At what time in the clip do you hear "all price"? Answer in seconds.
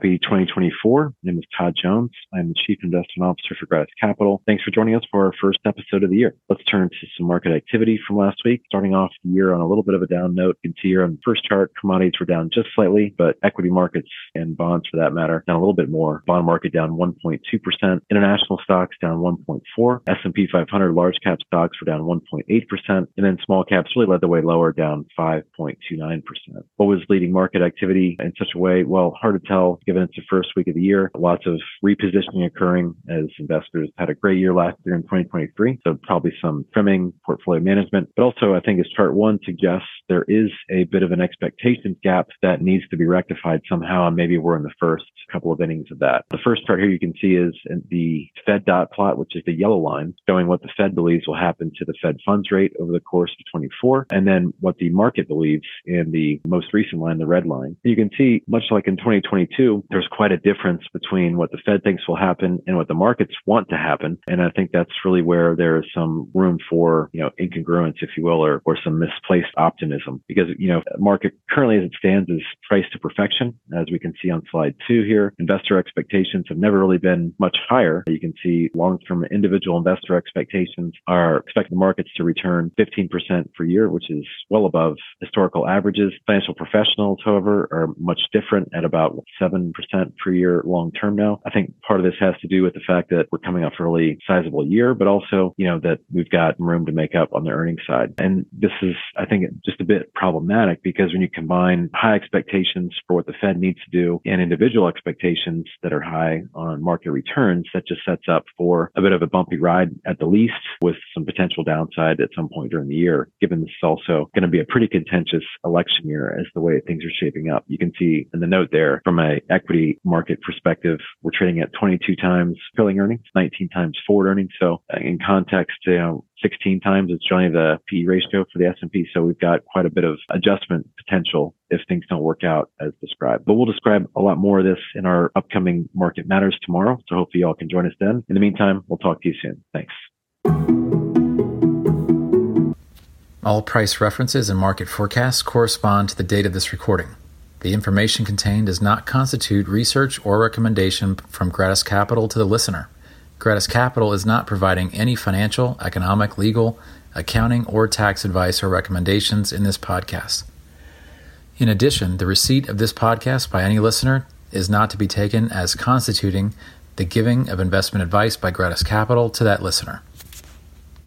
143.42-144.00